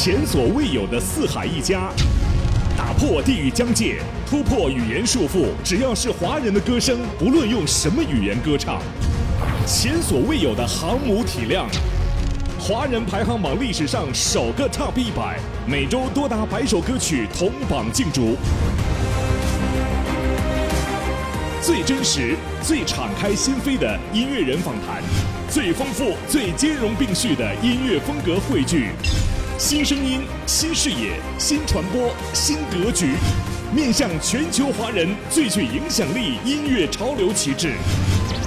[0.00, 1.90] 前所未有的四海一家，
[2.76, 3.96] 打破地域疆界，
[4.30, 5.46] 突破语言束缚。
[5.64, 8.80] 只要是华人的歌声，不论用什么语言歌唱，
[9.66, 11.66] 前所未有的航母体量。
[12.60, 18.36] 华人排行榜历史上首个 Top 一百，每周多达百首歌曲同榜竞逐。
[21.60, 25.02] 最真实、最敞开心扉的音乐人访谈，
[25.50, 28.90] 最丰富、最兼容并蓄的音乐风格汇聚。
[29.58, 33.14] 新声音、新视野、新传播、新格局，
[33.74, 37.74] 面向全球华人最具影响力音乐潮流旗帜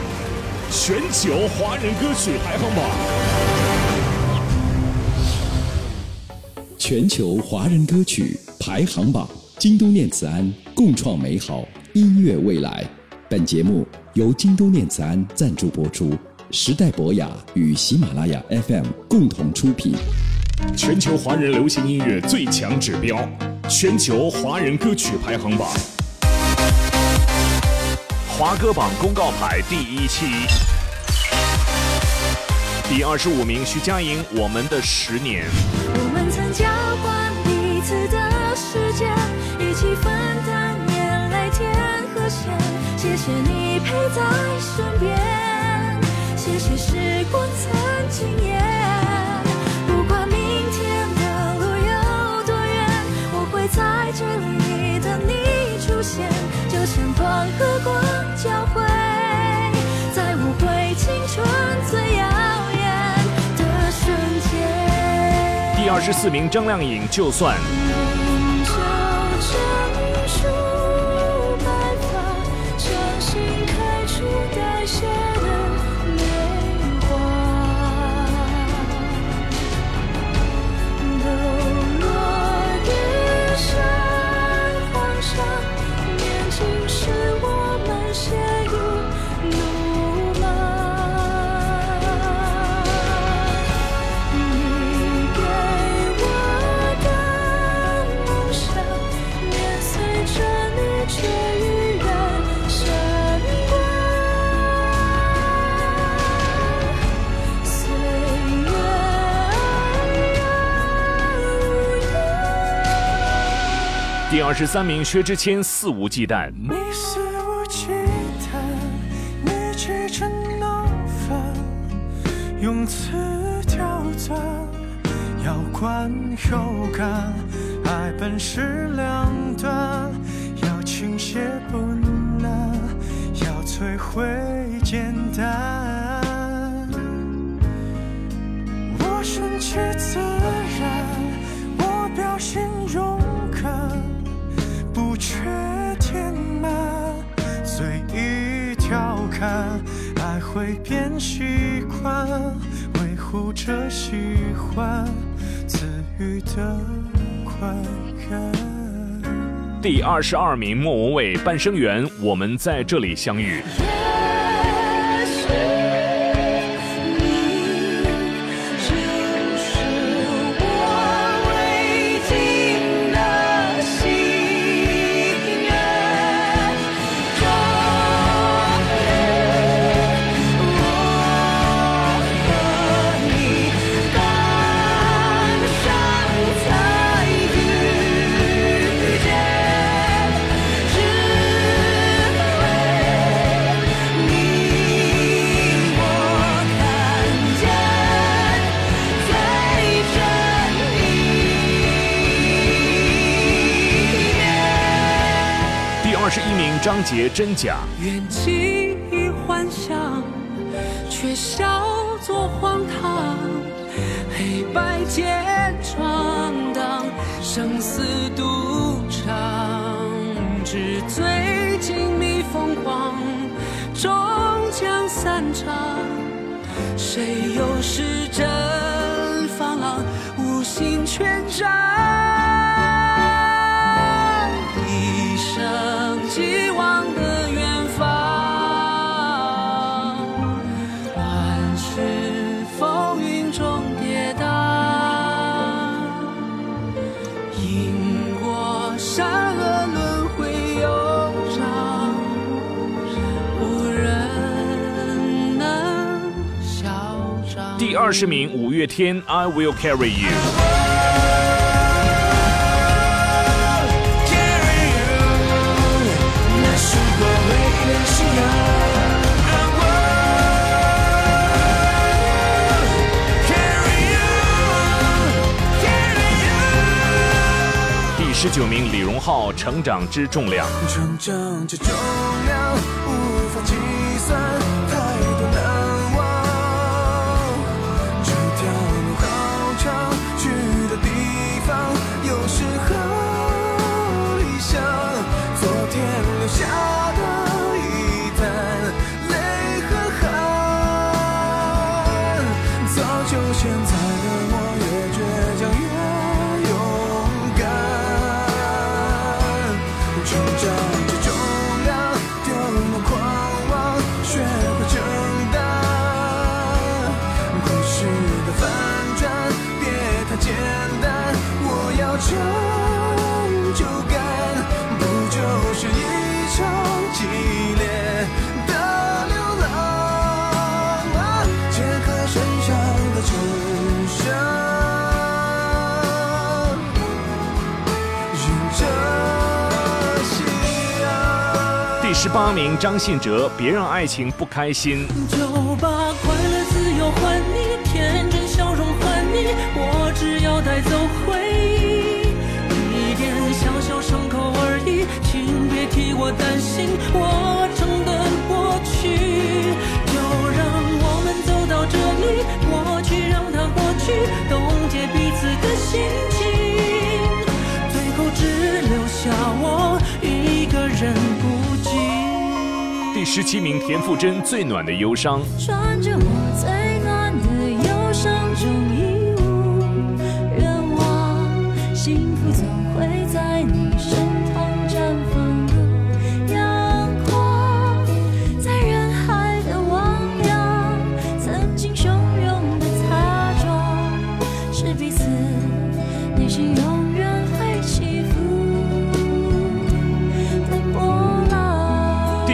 [0.71, 2.89] ——全球华人歌曲排行榜。
[6.77, 9.27] 全球华人歌曲排行榜，
[9.59, 12.85] 京都念慈庵共创美好音乐未来。
[13.29, 16.13] 本节目由京都念慈庵赞助播出，
[16.51, 19.93] 时代博雅与喜马拉雅 FM 共同出品。
[20.75, 23.17] 全球华人流行音乐最强指标，
[23.70, 25.70] 全球华人歌曲排行榜，
[28.27, 30.26] 华歌榜公告牌第一期，
[32.89, 35.43] 第二十五名徐佳莹《我们的十年》。
[35.93, 36.65] 我们曾交
[37.04, 39.07] 换彼此的时间，
[39.59, 40.12] 一起分
[40.48, 41.71] 担眼泪天
[42.13, 42.51] 和咸。
[42.98, 44.21] 谢谢你陪在
[44.59, 45.17] 身边，
[46.37, 49.10] 谢谢时光曾惊艳。
[54.21, 55.33] 在这里的你
[55.79, 56.29] 出现，
[56.69, 57.95] 就像光和光
[58.37, 58.81] 交汇，
[60.13, 61.45] 在无悔青春
[61.89, 62.23] 最耀
[62.71, 62.81] 眼
[63.57, 64.16] 的瞬
[64.51, 64.53] 间。
[65.75, 67.57] 第二十四名张靓颖《就算》。
[114.51, 116.50] 二十三名薛之谦《肆无忌惮》。
[116.53, 117.88] 你肆无忌
[118.41, 118.51] 惮，
[119.45, 120.29] 你起承
[120.59, 120.85] 闹
[121.25, 121.39] 反，
[122.59, 123.13] 用词
[123.66, 124.38] 刁钻，
[125.45, 126.11] 要观
[126.51, 127.31] 有感，
[127.85, 130.11] 爱本是两端，
[130.63, 131.38] 要倾泻
[131.72, 131.78] 不
[132.44, 132.78] 难，
[133.45, 134.22] 要摧毁
[134.84, 136.22] 简单。
[139.00, 140.60] 我顺其自然，
[149.41, 149.81] 调侃，
[150.24, 152.29] 爱会变习惯，
[152.94, 154.12] 维护着喜
[154.56, 155.03] 欢，
[155.68, 155.88] 赐
[156.19, 156.79] 予的
[157.44, 157.68] 快
[158.29, 158.52] 感。
[159.81, 163.63] 第二十二名莫文蔚《半生缘》，我们在这里相遇。
[206.81, 207.77] 章节《真假》。
[208.03, 210.23] 愿记忆幻想，
[211.11, 211.63] 却笑
[212.25, 213.37] 作荒唐。
[214.35, 217.05] 黑白间闯荡，
[217.39, 218.01] 生死
[218.35, 218.43] 赌
[219.11, 219.95] 场，
[220.66, 223.13] 纸醉金迷疯狂，
[223.93, 224.11] 终
[224.72, 225.72] 将散场。
[226.97, 230.03] 谁又是真放浪，
[230.39, 232.10] 无心权杖？
[258.12, 260.28] 二十名，五月天《I Will Carry You》。
[278.18, 281.88] 第十九名李荣浩成长之重量成长之重
[282.46, 282.75] 量
[283.08, 283.74] 无法计
[284.28, 284.61] 算
[342.24, 345.08] 十八名张信哲，《别让爱情不开心》。
[345.36, 345.48] 就
[345.78, 350.92] 把快乐、自由还你，天真笑容还你，我只要带走
[351.26, 352.30] 回忆，
[352.94, 357.50] 一点小小伤口而已，请别替我担心，我
[373.33, 375.42] 十七名田馥甄，《最暖的忧伤》。
[375.66, 376.22] 穿着我
[376.60, 376.69] 最
[377.00, 379.39] 暖的忧伤中衣物，
[380.60, 380.68] 愿
[380.98, 384.19] 望幸福总会在你身
[384.51, 385.39] 旁绽放
[386.54, 388.06] 阳光，
[388.60, 391.00] 在人海的汪洋，
[391.39, 393.63] 曾经汹涌的擦撞，
[394.74, 395.24] 是彼此
[396.36, 398.21] 内心永远会起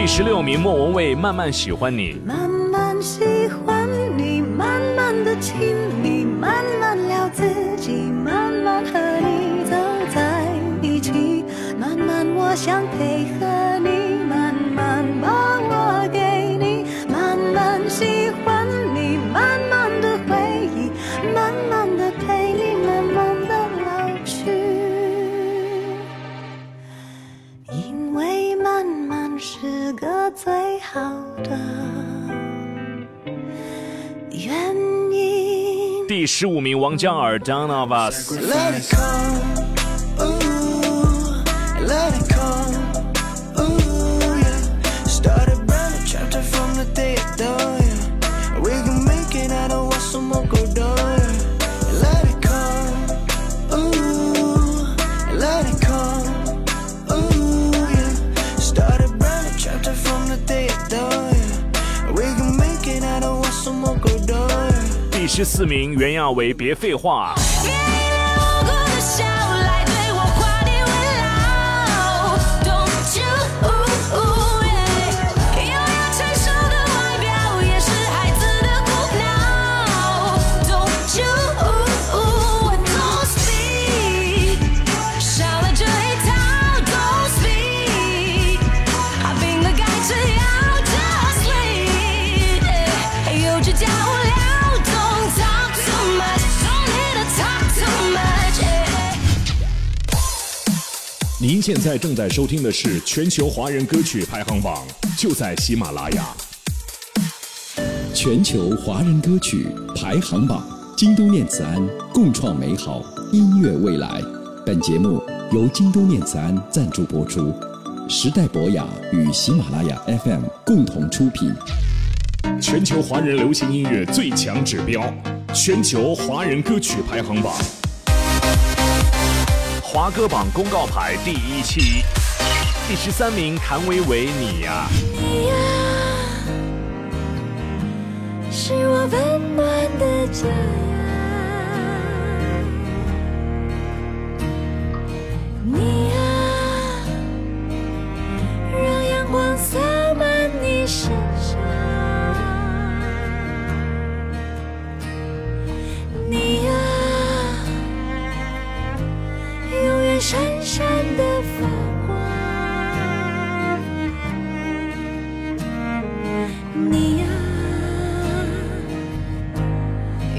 [0.08, 2.14] 十六名，莫文蔚，《慢慢喜欢你》。
[2.24, 7.44] 慢慢喜欢你，慢慢的亲密，慢慢聊自
[7.76, 9.76] 己，慢慢和你走
[10.12, 10.46] 在
[10.80, 11.44] 一起，
[11.78, 13.97] 慢慢我想配合你，
[30.98, 31.12] 好
[31.44, 31.50] 的
[34.32, 34.50] 原
[35.12, 36.06] 因。
[36.08, 38.32] 第十五名，王嘉尔，《Down of Us》。
[65.28, 67.34] 十四名，袁娅维，《别废话》。
[67.62, 67.70] 别
[101.40, 104.84] 您现在正在收听的是全球华人歌曲排行榜，
[105.16, 106.36] 就在喜马拉雅。
[108.12, 114.20] 全球华人歌曲排行榜，京都念慈庵共创美好音乐未来。
[114.66, 117.54] 本节目由京都念慈庵赞助播出，
[118.08, 121.54] 时代博雅与喜马拉雅 FM 共同出品。
[122.60, 125.14] 全球华人流行音乐最强指标，
[125.54, 127.54] 全球华人歌曲排行榜。
[130.00, 132.04] 华歌榜公告牌第一期，
[132.86, 135.54] 第十三名，谭维维，你呀、你呀，
[138.48, 139.66] 是我温暖
[139.98, 140.54] 的家呀。
[145.64, 146.17] 你呀，
[160.30, 161.66] 闪闪的发
[162.06, 162.14] 光。
[166.74, 167.26] 你呀，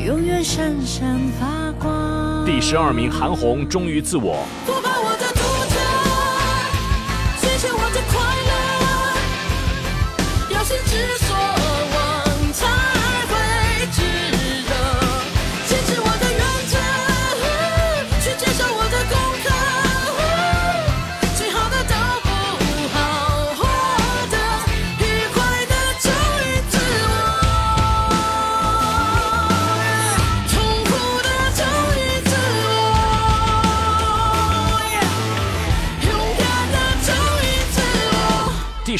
[0.06, 2.46] 永远闪闪发光。
[2.46, 4.46] 第十二名，韩红，忠于自我。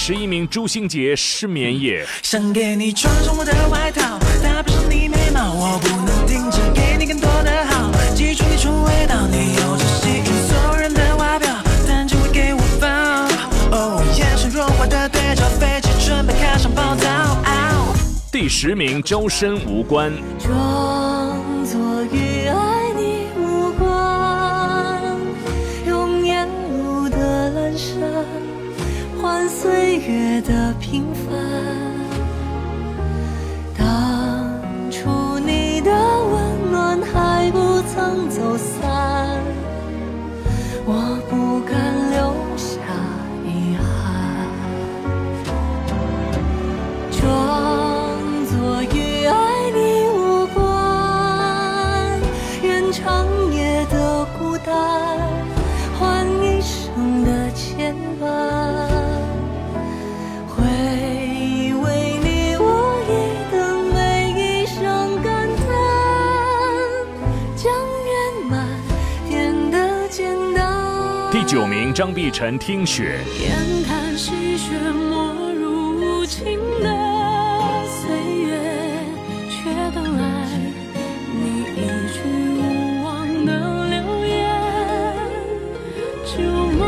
[0.02, 2.06] 十一名，朱星杰《失眠夜》。
[2.24, 11.54] 想给你穿上我的外套，搭配上你眉毛，我不能停止给你更多的好，记住你出味道，你有着吸引所有人的外表，
[11.86, 12.90] 但只会给我放。
[13.78, 17.10] 哦，眼神融化的对着飞机，准备开上暴躁。
[18.32, 20.14] 第十名，周深《无关》。
[30.90, 31.24] 平凡。
[33.78, 34.50] 当
[34.90, 39.38] 初你的温暖还不曾走散，
[40.88, 40.92] 我
[41.30, 42.74] 不敢留下
[43.46, 43.86] 遗憾。
[47.12, 47.22] 装
[48.48, 49.78] 作与爱你
[50.18, 52.20] 无关，
[52.64, 55.29] 愿长夜的孤单
[71.94, 73.20] 张碧晨《听雪》。
[73.44, 76.88] 眼看细雪没入无情的
[77.86, 78.10] 岁
[78.46, 78.60] 月，
[79.50, 80.24] 却等来
[81.34, 81.78] 你一
[82.14, 82.20] 句
[82.58, 83.50] 无望的
[83.90, 84.38] 留言。
[86.26, 86.42] 旧
[86.78, 86.82] 梦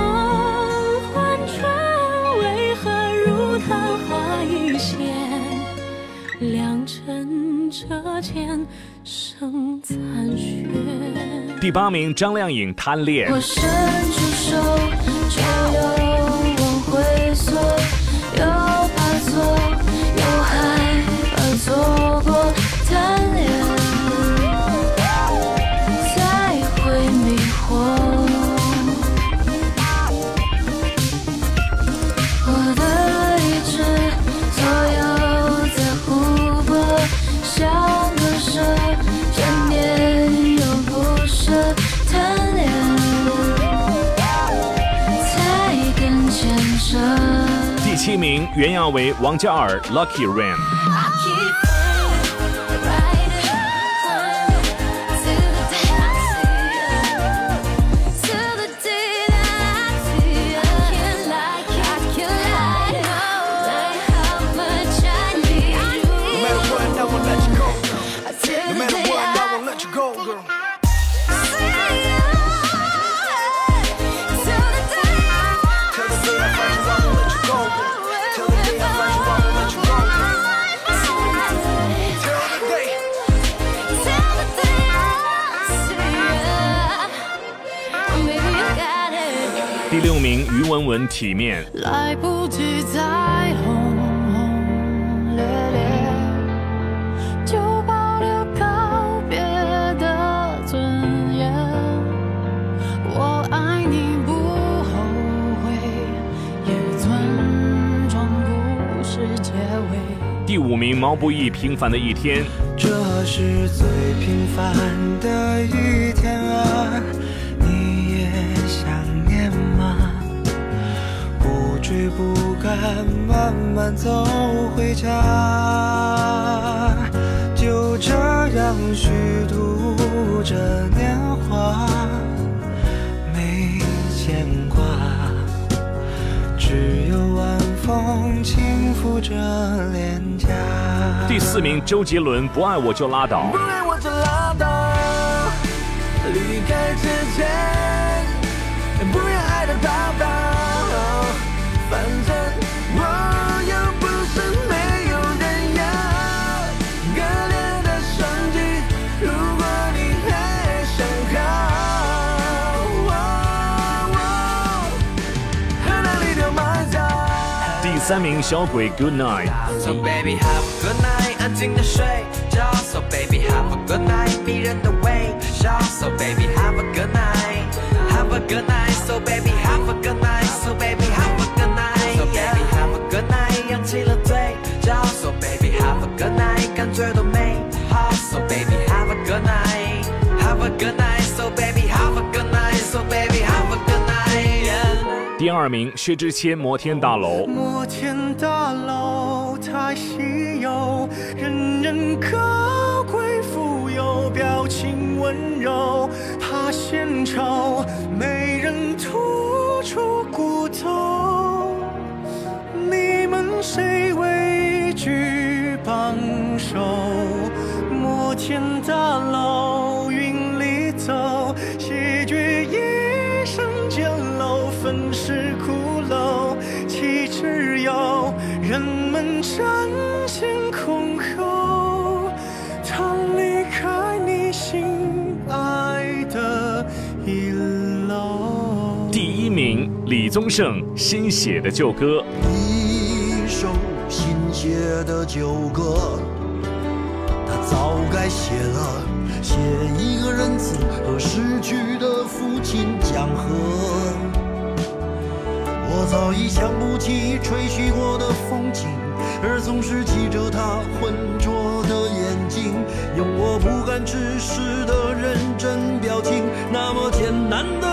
[1.14, 1.60] 幻穿，
[2.40, 2.44] 为
[2.76, 2.84] 何
[3.26, 3.70] 如昙
[4.08, 4.10] 花
[4.44, 4.98] 一现？
[6.40, 8.66] 良辰折剑
[9.04, 9.98] 生残
[10.38, 10.66] 雪。
[11.60, 13.32] 第八名，张靓颖《贪恋》。
[13.34, 13.40] 我
[14.52, 15.01] 手，
[48.54, 50.56] 原样为、王嘉尔《Lucky Rain》。
[90.72, 91.64] 六名，于文文《体面》。
[91.82, 93.76] 来不及再轰
[94.32, 95.80] 轰烈烈，
[97.46, 99.38] 就保留告别
[100.00, 100.82] 的尊
[101.36, 101.52] 严。
[103.14, 104.92] 我爱你不后
[105.62, 105.66] 悔，
[106.66, 107.04] 也尊
[108.08, 109.52] 重故事结
[109.92, 109.94] 尾。
[110.46, 112.44] 第五名，毛不易《平凡的一天》。
[112.78, 112.90] 这
[113.26, 113.86] 是最
[114.20, 114.74] 平凡
[115.20, 116.21] 的一天
[122.18, 124.26] 不敢，慢慢走
[124.76, 125.08] 回家，
[127.56, 129.10] 就这样虚
[129.48, 129.96] 度
[130.44, 130.56] 着
[130.96, 131.18] 年
[131.50, 131.88] 华，
[133.34, 133.80] 没
[134.16, 134.84] 牵挂，
[136.58, 139.34] 只有晚风轻抚着
[139.92, 140.48] 脸颊。
[141.28, 143.58] 第四名，周杰伦《不爱我就拉倒不》。
[143.62, 144.68] 爱我就拉倒，
[146.34, 147.48] 离开之前，
[168.04, 169.50] 三名小鬼 Good Night。
[195.42, 197.48] 第二名薛之谦摩天大楼。
[199.92, 207.84] 摩天大楼太稀有，人人可贵富有，表情温柔，怕献丑，
[240.12, 242.22] 李宗盛新写的旧歌。
[242.54, 243.70] 一首
[244.10, 244.76] 新写
[245.06, 246.20] 的旧歌，
[247.48, 249.02] 他早该写了，
[249.42, 249.56] 写
[249.98, 250.76] 一个仁慈
[251.06, 253.56] 和逝去的父亲讲和。
[255.88, 258.90] 我早已想不起吹嘘过的风景，
[259.42, 262.74] 而总是记着他浑浊的眼睛，
[263.16, 267.88] 用我不敢直视的认真表情，那么艰难的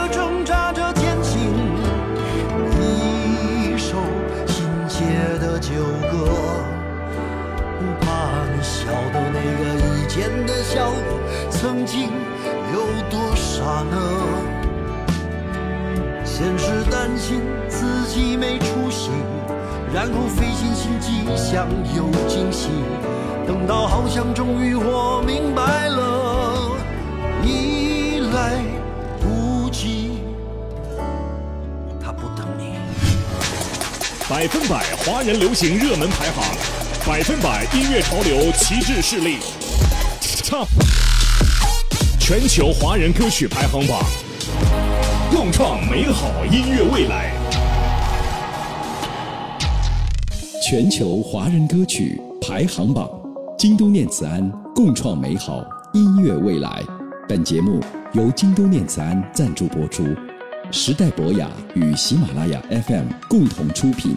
[10.78, 10.92] 笑，
[11.50, 12.08] 曾经
[12.72, 13.96] 有多傻呢？
[16.24, 19.10] 先是担心自己没出息，
[19.92, 22.68] 然后费尽心机想有惊喜，
[23.44, 26.76] 等到好像终于我明白了，
[27.42, 28.52] 已来
[29.20, 30.20] 不及。
[32.00, 32.78] 他不等你。
[34.28, 36.44] 百分百华人流行热门排行，
[37.04, 39.38] 百分百音乐潮流旗帜势力
[40.36, 40.66] 唱
[42.18, 43.98] 全球华人歌曲排行榜，
[45.30, 47.32] 共创美好音乐未来。
[50.62, 53.08] 全球华人歌曲排行榜，
[53.58, 55.64] 京都念慈庵共创美好
[55.94, 56.82] 音乐未来。
[57.26, 57.80] 本节目
[58.12, 60.04] 由京都念慈庵赞助播出，
[60.70, 64.14] 时代博雅与喜马拉雅 FM 共同出品。